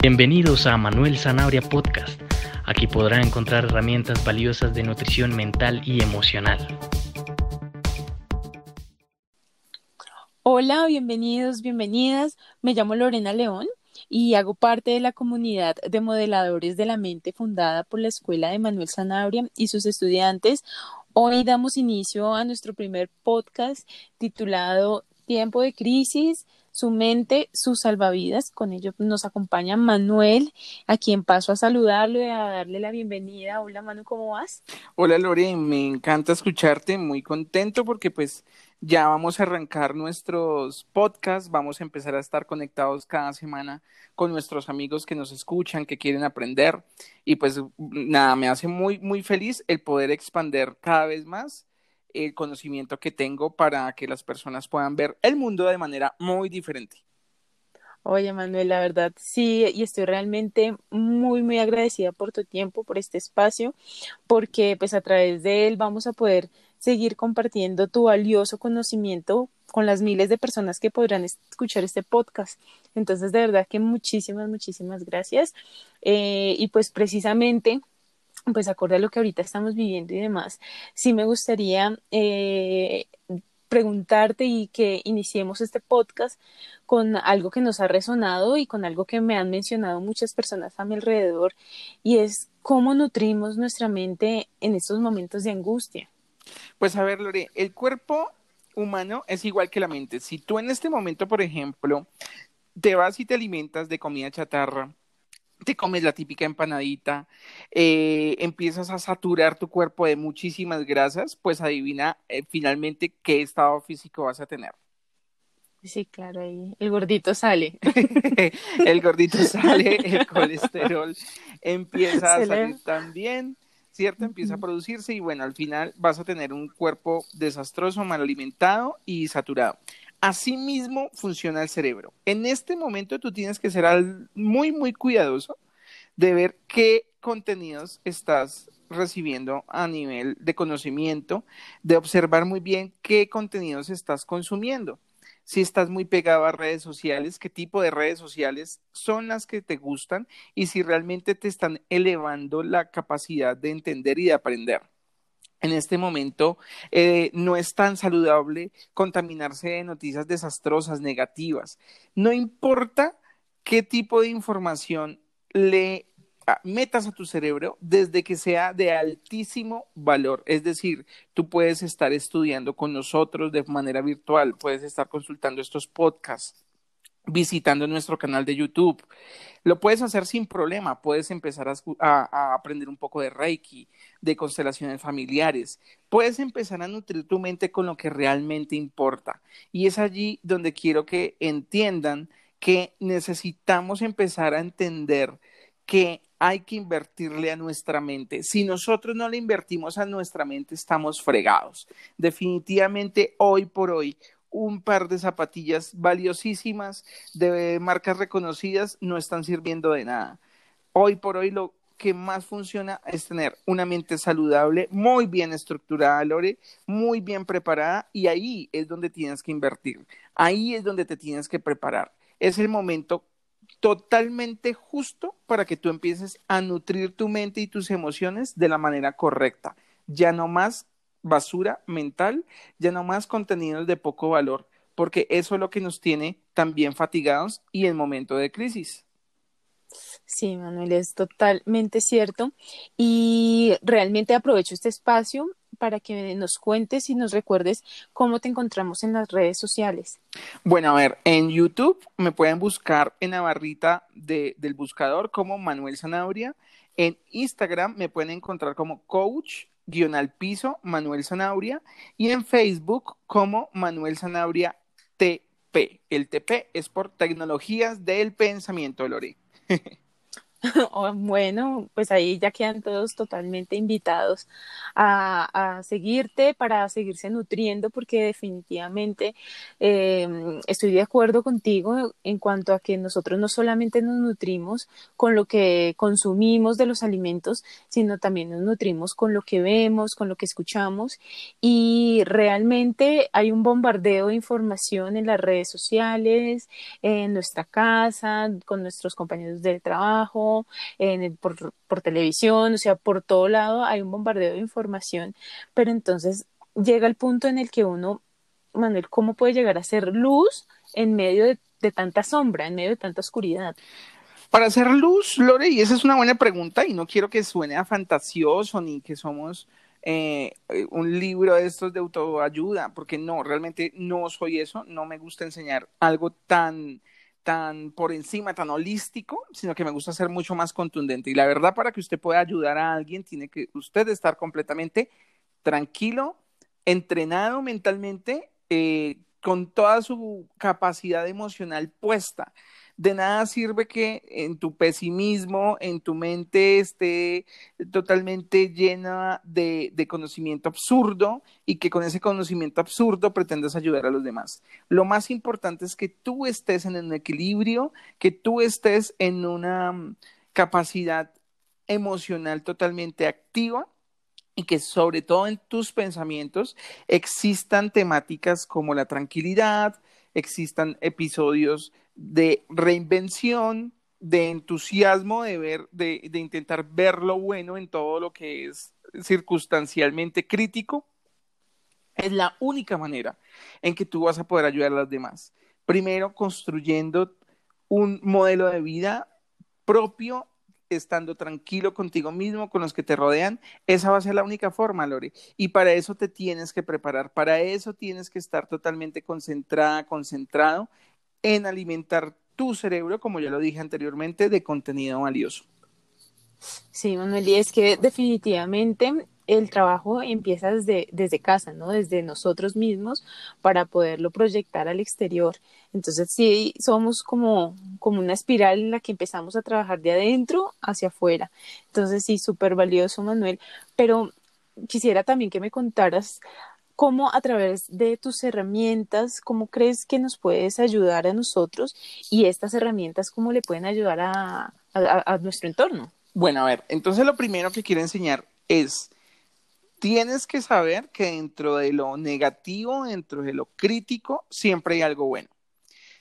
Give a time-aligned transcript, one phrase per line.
[0.00, 2.20] Bienvenidos a Manuel Zanabria Podcast.
[2.64, 6.66] Aquí podrá encontrar herramientas valiosas de nutrición mental y emocional.
[10.42, 12.36] Hola, bienvenidos, bienvenidas.
[12.62, 13.66] Me llamo Lorena León
[14.08, 18.50] y hago parte de la comunidad de modeladores de la mente fundada por la Escuela
[18.50, 20.64] de Manuel Zanabria y sus estudiantes.
[21.12, 23.88] Hoy damos inicio a nuestro primer podcast
[24.18, 28.50] titulado Tiempo de Crisis, su mente, sus salvavidas.
[28.50, 30.52] Con ello nos acompaña Manuel,
[30.88, 33.60] a quien paso a saludarlo y a darle la bienvenida.
[33.60, 34.64] Hola Manu, ¿cómo vas?
[34.96, 38.44] Hola Lore, me encanta escucharte, muy contento porque pues
[38.80, 43.82] ya vamos a arrancar nuestros podcasts, vamos a empezar a estar conectados cada semana
[44.14, 46.82] con nuestros amigos que nos escuchan, que quieren aprender
[47.24, 51.66] y pues nada, me hace muy, muy feliz el poder expander cada vez más
[52.14, 56.48] el conocimiento que tengo para que las personas puedan ver el mundo de manera muy
[56.48, 57.04] diferente.
[58.04, 62.98] Oye, Manuel, la verdad sí, y estoy realmente muy, muy agradecida por tu tiempo, por
[62.98, 63.74] este espacio,
[64.26, 69.86] porque pues a través de él vamos a poder seguir compartiendo tu valioso conocimiento con
[69.86, 72.60] las miles de personas que podrán escuchar este podcast.
[72.96, 75.54] Entonces, de verdad que muchísimas, muchísimas gracias.
[76.02, 77.80] Eh, y pues precisamente
[78.52, 80.60] pues acorde a lo que ahorita estamos viviendo y demás,
[80.94, 83.06] sí me gustaría eh,
[83.68, 86.38] preguntarte y que iniciemos este podcast
[86.84, 90.74] con algo que nos ha resonado y con algo que me han mencionado muchas personas
[90.78, 91.54] a mi alrededor
[92.02, 96.10] y es cómo nutrimos nuestra mente en estos momentos de angustia.
[96.78, 98.30] Pues a ver, Lore, el cuerpo
[98.74, 100.20] humano es igual que la mente.
[100.20, 102.06] Si tú en este momento, por ejemplo,
[102.78, 104.94] te vas y te alimentas de comida chatarra,
[105.62, 107.26] te comes la típica empanadita,
[107.70, 113.80] eh, empiezas a saturar tu cuerpo de muchísimas grasas, pues adivina eh, finalmente qué estado
[113.80, 114.72] físico vas a tener.
[115.82, 117.78] Sí, claro, ahí el gordito sale.
[118.86, 121.16] el gordito sale, el colesterol
[121.60, 123.56] empieza a salir también,
[123.90, 124.24] ¿cierto?
[124.24, 128.96] Empieza a producirse y bueno, al final vas a tener un cuerpo desastroso, mal alimentado
[129.04, 129.76] y saturado.
[130.22, 132.14] Así mismo funciona el cerebro.
[132.26, 133.84] En este momento tú tienes que ser
[134.34, 135.58] muy, muy cuidadoso
[136.16, 141.44] de ver qué contenidos estás recibiendo a nivel de conocimiento,
[141.82, 145.00] de observar muy bien qué contenidos estás consumiendo.
[145.42, 149.60] Si estás muy pegado a redes sociales, qué tipo de redes sociales son las que
[149.60, 154.91] te gustan y si realmente te están elevando la capacidad de entender y de aprender
[155.62, 156.58] en este momento
[156.90, 161.78] eh, no es tan saludable contaminarse de noticias desastrosas, negativas.
[162.14, 163.18] No importa
[163.64, 165.20] qué tipo de información
[165.50, 166.06] le
[166.46, 170.42] ah, metas a tu cerebro desde que sea de altísimo valor.
[170.46, 175.86] Es decir, tú puedes estar estudiando con nosotros de manera virtual, puedes estar consultando estos
[175.86, 176.61] podcasts,
[177.26, 179.02] visitando nuestro canal de YouTube.
[179.64, 183.88] Lo puedes hacer sin problema, puedes empezar a, aprender un poco de Reiki,
[184.20, 185.78] de constelaciones familiares,
[186.08, 189.40] puedes empezar a nutrir tu mente con lo que realmente importa.
[189.70, 192.28] Y es allí donde quiero que entiendan
[192.58, 195.38] que necesitamos empezar a entender
[195.86, 198.42] que hay que invertirle a nuestra mente.
[198.42, 201.86] Si nosotros no le invertimos a nuestra mente, estamos fregados.
[202.16, 204.16] Definitivamente, hoy por hoy,
[204.52, 207.04] un par de zapatillas valiosísimas
[207.34, 210.38] de marcas reconocidas no están sirviendo de nada.
[210.92, 216.24] Hoy por hoy lo que más funciona es tener una mente saludable, muy bien estructurada,
[216.24, 220.04] Lore, muy bien preparada y ahí es donde tienes que invertir.
[220.34, 222.12] Ahí es donde te tienes que preparar.
[222.40, 223.24] Es el momento
[223.80, 228.78] totalmente justo para que tú empieces a nutrir tu mente y tus emociones de la
[228.78, 229.76] manera correcta.
[230.06, 230.86] Ya no más
[231.22, 232.44] basura mental,
[232.78, 236.94] ya no más contenidos de poco valor, porque eso es lo que nos tiene también
[236.94, 239.04] fatigados y en momento de crisis.
[240.24, 242.52] Sí, Manuel, es totalmente cierto.
[242.96, 245.46] Y realmente aprovecho este espacio
[245.78, 250.20] para que nos cuentes y nos recuerdes cómo te encontramos en las redes sociales.
[250.64, 255.58] Bueno, a ver, en YouTube me pueden buscar en la barrita de, del buscador como
[255.58, 256.54] Manuel Zanabria.
[256.96, 261.82] En Instagram me pueden encontrar como coach guion al piso, Manuel Zanabria,
[262.16, 264.76] y en Facebook como Manuel Zanabria
[265.16, 266.00] TP.
[266.10, 269.36] El TP es por Tecnologías del Pensamiento, Lore.
[271.14, 274.46] bueno, pues ahí ya quedan todos totalmente invitados
[274.94, 279.34] a, seguirte para seguirse nutriendo, porque definitivamente
[279.80, 285.34] em, estoy de acuerdo contigo en cuanto a que nosotros no solamente nos nutrimos con
[285.34, 290.28] lo que consumimos de los alimentos, sino también nos nutrimos con lo que vemos, con
[290.28, 291.18] lo que escuchamos.
[291.60, 296.68] Y realmente hay un bombardeo de información en las redes sociales,
[297.02, 300.51] en nuestra casa, con nuestros compañeros de trabajo
[301.40, 305.34] por, televisión, o sea, por todo lado hay un bombardeo de información,
[305.74, 308.22] pero entonces llega el punto en el que uno,
[308.72, 311.58] Manuel, ¿cómo puede llegar a ser luz en medio de,
[311.92, 313.76] tanta sombra, en medio de tanta oscuridad?
[314.50, 317.76] Para hacer luz, Lore, y esa es una buena pregunta, y no quiero que suene
[317.76, 319.66] a fantasioso ni que somos
[320.02, 320.54] eh,
[320.90, 325.44] un libro de estos de autoayuda, porque no, realmente no soy eso, no me gusta
[325.44, 327.00] enseñar algo tan
[327.42, 331.30] tan por encima, tan holístico, sino que me gusta ser mucho más contundente.
[331.30, 335.10] Y la verdad, para que usted pueda ayudar a alguien, tiene que usted estar completamente
[335.62, 336.36] tranquilo,
[336.84, 342.52] entrenado mentalmente, eh, con toda su capacidad emocional puesta
[342.96, 347.46] de nada sirve que en tu pesimismo, en tu mente esté
[347.90, 354.22] totalmente llena de, conocimiento absurdo y que con ese conocimiento absurdo pretendas ayudar a los
[354.24, 354.62] demás.
[354.88, 359.92] Lo más importante es que tú estés en un equilibrio, que tú estés en una
[359.92, 360.16] mm,
[360.52, 361.32] capacidad
[361.86, 363.88] emocional totalmente activa
[364.54, 366.76] y que sobre todo en tus pensamientos
[367.08, 370.00] existan temáticas como la tranquilidad,
[370.34, 373.92] existan episodios de reinvención,
[374.22, 380.46] de entusiasmo, de ver, de, intentar ver lo bueno en todo lo que es circunstancialmente
[380.46, 381.06] crítico,
[382.14, 383.36] es la única manera
[383.80, 385.52] en que tú vas a poder ayudar a los demás.
[385.86, 387.36] Primero, construyendo
[387.88, 389.28] un modelo de vida
[389.84, 390.46] propio,
[390.88, 393.60] estando tranquilo contigo mismo, con los que te rodean.
[393.86, 395.32] Esa va a ser la única forma, Lore.
[395.56, 400.88] Y para eso te tienes que preparar, para eso tienes que estar totalmente concentrada, concentrado
[401.42, 405.64] en alimentar tu cerebro, como ya lo dije anteriormente, de contenido valioso.
[406.90, 409.12] Sí, Manuel, y es que definitivamente
[409.46, 411.88] el trabajo empieza desde, desde casa, ¿no?
[411.90, 413.24] Desde nosotros mismos
[413.60, 415.56] para poderlo proyectar al exterior.
[415.92, 420.72] Entonces, sí, somos como, como una espiral en la que empezamos a trabajar de adentro
[420.80, 421.50] hacia afuera.
[421.88, 423.58] Entonces, sí, súper valioso, Manuel.
[423.96, 424.30] Pero
[424.88, 426.40] quisiera también que me contaras
[426.96, 431.96] cómo a través de tus herramientas, cómo crees que nos puedes ayudar a nosotros
[432.30, 436.12] y estas herramientas, cómo le pueden ayudar a, a, nuestro entorno.
[436.34, 439.10] Bueno, a ver, entonces lo primero que quiero enseñar es,
[439.98, 445.26] tienes que saber que dentro de lo negativo, dentro de lo crítico, siempre hay algo
[445.26, 445.48] bueno.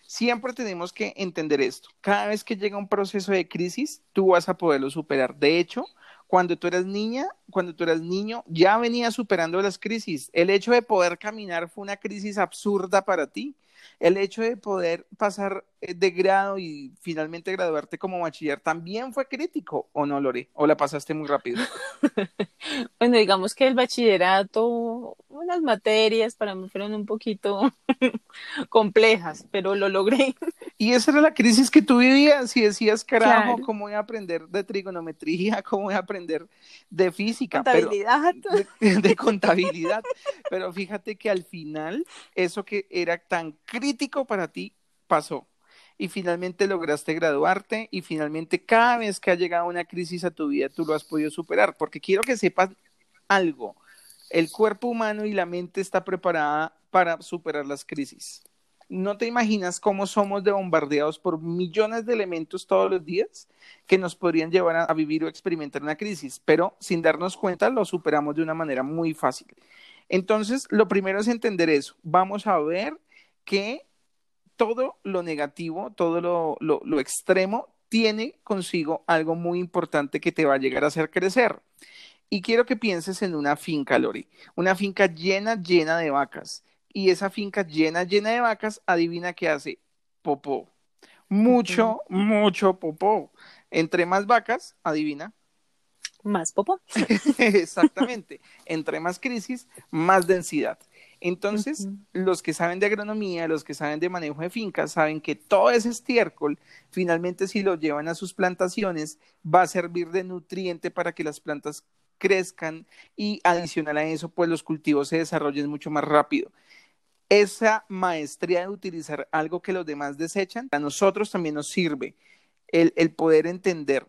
[0.05, 1.89] Siempre tenemos que entender esto.
[2.01, 5.35] Cada vez que llega un proceso de crisis, tú vas a poderlo superar.
[5.37, 5.85] De hecho,
[6.31, 10.29] cuando tú eras niña, cuando tú eras niño, ya venías superando las crisis.
[10.31, 13.53] El hecho de poder caminar fue una crisis absurda para ti.
[13.99, 19.27] El hecho de poder pasar eh, de grado y finalmente graduarte como bachiller también fue
[19.27, 20.49] crítico, ¿o no, Lore?
[20.53, 21.59] ¿O la pasaste muy rápido?
[22.99, 27.73] bueno, digamos que el bachillerato, unas materias para mí fueron un poquito
[28.69, 30.35] complejas, pero lo logré.
[30.77, 34.47] Y esa era la crisis que tú vivías y decías, carajo, ¿cómo voy a aprender
[34.47, 35.61] de trigonometría?
[35.67, 36.47] ¿Cómo voy a aprender
[36.89, 37.63] de física?
[37.63, 38.33] Contabilidad.
[38.79, 40.03] de, contabilidad.
[40.49, 42.05] Pero fíjate que al final,
[42.35, 44.73] eso que era tan crítico para ti,
[45.07, 45.47] pasó.
[45.97, 50.49] Y finalmente lograste graduarte y finalmente cada vez que ha llegado una crisis a tu
[50.49, 51.77] vida, tú lo has podido superar.
[51.77, 52.69] Porque quiero que sepas
[53.27, 53.75] algo.
[54.29, 58.43] El cuerpo humano y la mente está preparada para superar las crisis
[58.91, 63.47] no te imaginas cómo somos de bombardeados por millones de elementos todos los días
[63.87, 67.85] que nos podrían llevar a, vivir o experimentar una crisis, pero sin darnos cuenta lo
[67.85, 69.47] superamos de una manera muy fácil.
[70.09, 71.95] Entonces, lo primero es entender eso.
[72.03, 72.99] Vamos a ver
[73.43, 73.87] que
[74.55, 80.53] todo lo negativo, todo lo, lo extremo, tiene consigo algo muy importante que te va
[80.53, 81.61] a llegar a hacer crecer.
[82.29, 87.09] Y quiero que pienses en una finca, Lori, una finca llena, llena de vacas y
[87.09, 89.79] esa finca llena, llena de vacas, adivina qué hace,
[90.21, 90.69] popó.
[91.27, 93.31] Mucho, mucho popó.
[93.69, 95.33] Entre más vacas, adivina.
[96.23, 96.79] Más popó.
[97.37, 98.39] Exactamente.
[98.65, 100.79] Entre más crisis, más densidad.
[101.21, 105.35] Entonces, los que saben de agronomía, los que saben de manejo de fincas, saben que
[105.35, 106.59] todo ese estiércol,
[106.89, 111.39] finalmente si lo llevan a sus plantaciones, va a servir de nutriente para que las
[111.39, 111.85] plantas
[112.17, 116.51] crezcan y adicional a eso, pues los cultivos se desarrollen mucho más rápido.
[117.29, 122.15] Esa maestría de utilizar algo que los demás desechan, a nosotros también nos sirve
[122.67, 124.07] el, poder entender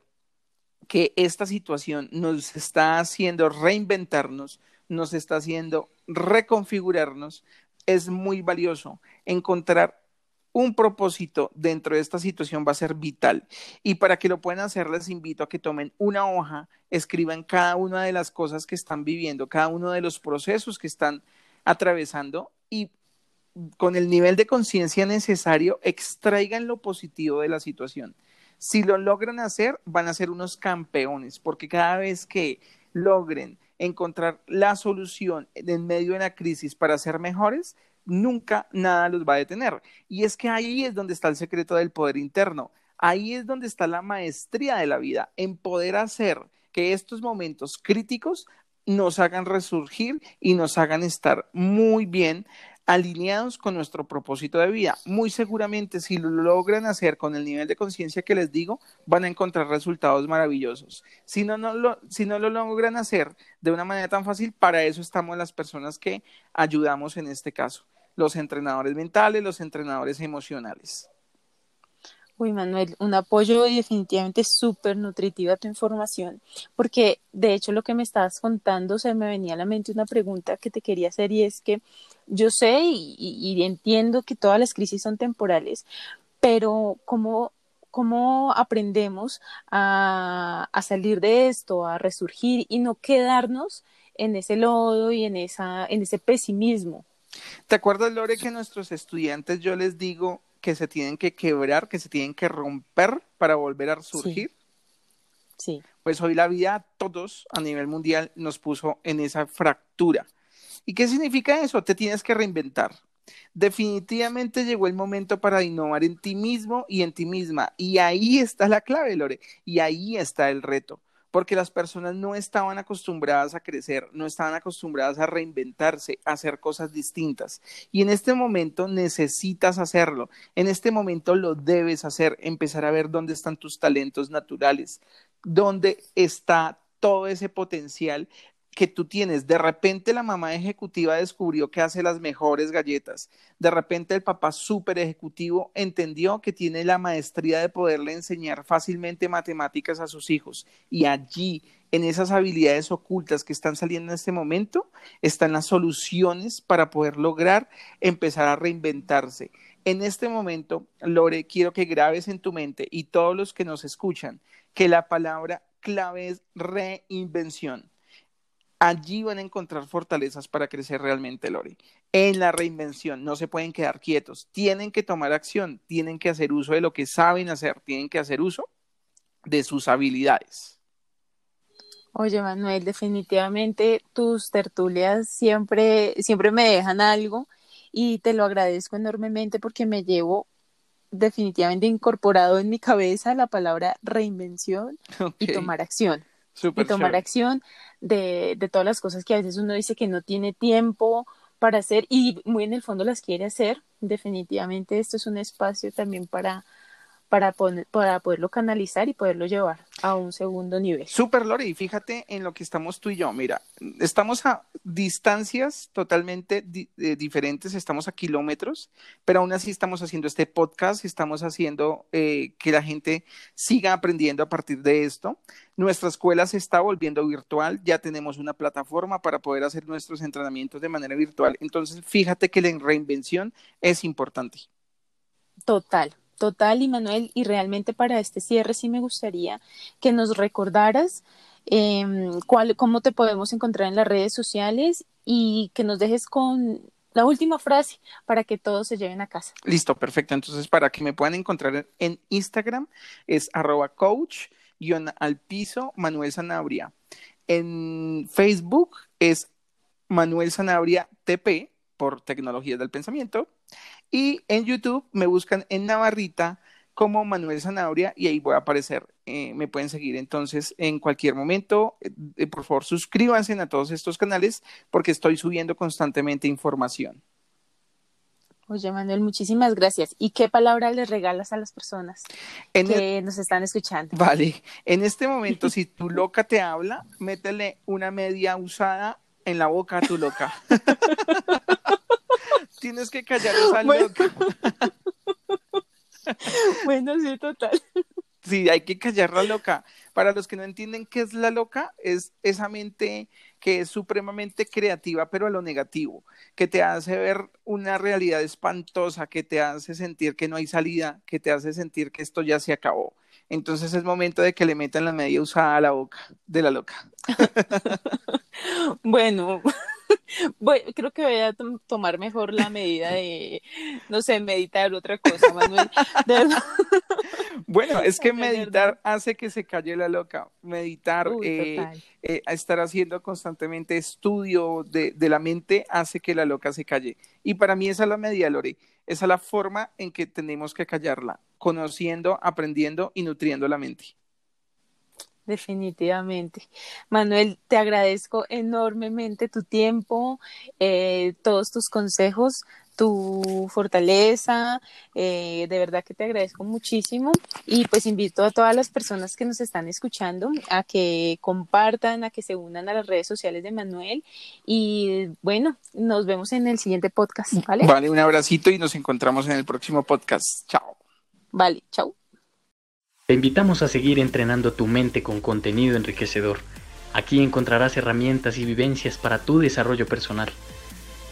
[0.89, 4.61] que esta situación nos está haciendo reinventarnos,
[4.93, 7.45] nos está haciendo reconfigurarnos,
[7.87, 9.01] es muy valioso.
[9.25, 10.01] Encontrar
[10.53, 13.47] un propósito dentro de esta situación va a ser vital.
[13.83, 17.77] Y para que lo puedan hacer, les invito a que tomen una hoja, escriban cada
[17.77, 21.23] una de las cosas que están viviendo, cada uno de los procesos que están
[21.65, 22.91] atravesando y
[23.77, 28.15] con el nivel de conciencia necesario, extraigan lo positivo de la situación.
[28.59, 32.61] Si lo logran hacer, van a ser unos campeones, porque cada vez que
[32.93, 39.25] logren encontrar la solución en medio de la crisis para ser mejores, nunca nada los
[39.25, 39.83] va a detener.
[40.09, 42.71] Y es que ahí es donde está el secreto del poder interno.
[42.97, 47.77] Ahí es donde está la maestría de la vida, en poder hacer que estos momentos
[47.83, 48.47] críticos
[48.87, 52.47] nos hagan resurgir y nos hagan estar muy bien
[52.87, 54.99] alineados con nuestro propósito de vida.
[55.05, 59.25] Muy seguramente si lo logran hacer con el nivel de conciencia que les digo, van
[59.25, 61.05] a encontrar resultados maravillosos.
[61.25, 64.83] Si no, no lo, si no lo logran hacer de una manera tan fácil, para
[64.83, 66.23] eso estamos las personas que
[66.53, 67.87] ayudamos en este caso,
[68.17, 71.12] los entrenadores mentales, los entrenadores emocionales.
[72.43, 76.41] Uy, Manuel, un apoyo y definitivamente súper nutritiva tu información,
[76.75, 80.07] porque de hecho lo que me estabas contando se me venía a la mente una
[80.07, 81.81] pregunta que te quería hacer y es que
[82.27, 85.87] yo sé y, entiendo que todas las crisis son temporales,
[86.41, 87.53] pero ¿cómo,
[87.93, 93.85] cómo aprendemos a, salir de esto, a resurgir y no quedarnos
[94.17, 97.05] en ese lodo y en, esa, en ese pesimismo?
[97.69, 101.89] ¿Te acuerdas, Lore, que a nuestros estudiantes yo les digo que se tienen que quebrar,
[101.89, 104.57] que se tienen que romper para volver a surgir.
[105.59, 105.83] Sí.
[106.03, 110.27] Pues hoy la vida a todos a nivel mundial nos puso en esa fractura.
[110.87, 111.85] ¿Y qué significa eso?
[111.85, 112.99] Te tienes que reinventar.
[113.53, 117.75] Definitivamente llegó el momento para innovar en ti mismo y en ti misma.
[117.77, 119.41] Y ahí está la clave, Lore.
[119.65, 121.01] Y ahí está el reto
[121.33, 126.61] porque las personas no estaban acostumbradas a crecer, no estaban acostumbradas a reinventarse, a hacer
[126.61, 127.61] cosas distintas.
[127.91, 133.11] Y en este momento necesitas hacerlo, en este momento lo debes hacer, empezar a ver
[133.11, 135.01] dónde están tus talentos naturales,
[135.43, 138.29] dónde está todo ese potencial
[138.75, 139.47] que tú tienes.
[139.47, 143.31] De repente la mamá ejecutiva descubrió que hace las mejores galletas.
[143.59, 149.29] De repente el papá súper ejecutivo entendió que tiene la maestría de poderle enseñar fácilmente
[149.29, 150.67] matemáticas a sus hijos.
[150.91, 156.63] Y allí, en esas habilidades ocultas que están saliendo en este momento, están las soluciones
[156.63, 157.69] para poder lograr
[158.01, 159.51] empezar a reinventarse.
[159.85, 163.85] En este momento, Lore, quiero que grabes en tu mente y todos los que nos
[163.85, 164.41] escuchan
[164.73, 167.92] que la palabra clave es reinvención
[168.85, 171.79] Allí van a encontrar fortalezas para crecer realmente, Lori.
[172.11, 176.53] En la reinvención, no se pueden quedar quietos, tienen que tomar acción, tienen que hacer
[176.53, 178.69] uso de lo que saben hacer, tienen que hacer uso
[179.45, 180.81] de sus habilidades.
[182.13, 187.47] Oye, Manuel, definitivamente tus tertulias siempre, siempre me dejan algo
[187.93, 190.49] y te lo agradezco enormemente porque me llevo
[191.13, 194.99] definitivamente incorporado en mi cabeza la palabra reinvención
[195.39, 196.25] y tomar acción
[196.75, 197.63] y tomar acción
[198.01, 201.27] de, de todas las cosas que a veces uno dice que no tiene tiempo
[201.59, 203.83] para hacer y muy en el fondo las quiere hacer.
[204.01, 206.65] Definitivamente esto es un espacio también para,
[207.29, 207.55] para,
[207.91, 211.07] para poderlo canalizar y poderlo llevar a un segundo nivel.
[211.07, 213.33] Super, Lori, y fíjate en lo que estamos tú y yo.
[213.33, 213.63] Mira,
[214.01, 216.65] estamos a distancias totalmente
[216.99, 218.91] eh, diferentes, estamos a kilómetros,
[219.25, 224.43] pero aún así estamos haciendo este podcast, estamos haciendo eh, que la gente siga aprendiendo
[224.43, 225.39] a partir de esto.
[225.77, 230.81] Nuestra escuela se está volviendo virtual, ya tenemos una plataforma para poder hacer nuestros entrenamientos
[230.81, 231.57] de manera virtual.
[231.61, 234.59] Entonces, fíjate que la reinvención es importante.
[235.65, 239.61] Total, Total, y Manuel, y realmente para este cierre sí me gustaría
[240.01, 241.23] que nos recordaras
[241.67, 246.81] em, cuál, cómo te podemos encontrar en las redes sociales y que nos dejes con
[247.13, 249.55] la última frase para que todos se lleven a casa.
[249.63, 250.35] Listo, perfecto.
[250.35, 252.89] Entonces, para que me puedan encontrar en Instagram
[253.29, 254.47] es arroba coach
[255.21, 256.93] al piso Manuel Sanabria.
[257.47, 259.49] En Facebook es
[260.09, 263.47] Manuel Sanabria TP por Tecnologías del Pensamiento.
[264.13, 266.61] Y en YouTube me buscan en Navarrita
[266.95, 269.07] como Manuel Zanabria y ahí voy a aparecer.
[269.25, 271.97] Eh, me pueden seguir entonces en cualquier momento.
[272.37, 277.23] Eh, por favor, suscríbanse a todos estos canales porque estoy subiendo constantemente información.
[278.69, 280.15] Oye, Manuel, muchísimas gracias.
[280.19, 282.23] ¿Y qué palabra les regalas a las personas
[282.73, 284.17] que nos están escuchando?
[284.17, 289.69] Vale, en este momento, si tu loca te habla, métele una media usada en la
[289.69, 290.55] boca a tu loca.
[292.83, 294.09] Tienes que callar esa bueno.
[294.09, 294.35] loca.
[296.85, 297.81] bueno, sí, total.
[298.43, 299.85] Sí, hay que callar la loca.
[300.13, 303.29] Para los que no entienden qué es la loca, es esa mente
[303.61, 306.25] que es supremamente creativa, pero a lo negativo,
[306.57, 311.21] que te hace ver una realidad espantosa, que te hace sentir que no hay salida,
[311.25, 313.15] que te hace sentir que esto ya se acabó.
[313.49, 316.73] Entonces es momento de que le metan la media usada a la boca de la
[316.73, 317.09] loca.
[319.05, 319.63] bueno,
[320.95, 321.55] creo que voy a
[321.87, 323.63] tomar mejor la medida de,
[324.09, 325.91] no sé, meditar otra cosa, Manuel.
[327.67, 330.49] bueno, es que meditar hace que se calle la loca.
[330.63, 331.87] Meditar, eh,
[332.23, 337.17] eh, estar haciendo constantemente estudio de, de, la mente hace que la loca se calle.
[337.43, 338.77] Y para mí esa es la medida, Lore.
[339.07, 344.17] Esa es la forma en que tenemos que callarla, conociendo, aprendiendo y nutriendo la mente.
[345.47, 346.69] Definitivamente.
[347.11, 350.39] Manuel, te agradezco enormemente tu tiempo,
[350.79, 352.65] eh, todos tus consejos,
[352.97, 354.81] tu fortaleza,
[355.15, 357.33] eh, de verdad que te agradezco muchísimo
[357.67, 362.31] y pues invito a todas las personas que nos están escuchando a que compartan, a
[362.31, 364.23] que se unan a las redes sociales de Manuel
[364.67, 367.87] y bueno, nos vemos en el siguiente podcast, ¿vale?
[367.87, 370.69] Vale, un abracito y nos encontramos en el próximo podcast.
[370.69, 370.97] Chao.
[371.51, 372.15] Vale, chao.
[373.33, 376.59] Te invitamos a seguir entrenando tu mente con contenido enriquecedor.
[377.15, 380.51] Aquí encontrarás herramientas y vivencias para tu desarrollo personal.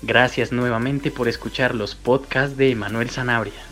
[0.01, 3.70] Gracias nuevamente por escuchar los podcasts de Manuel Sanabria.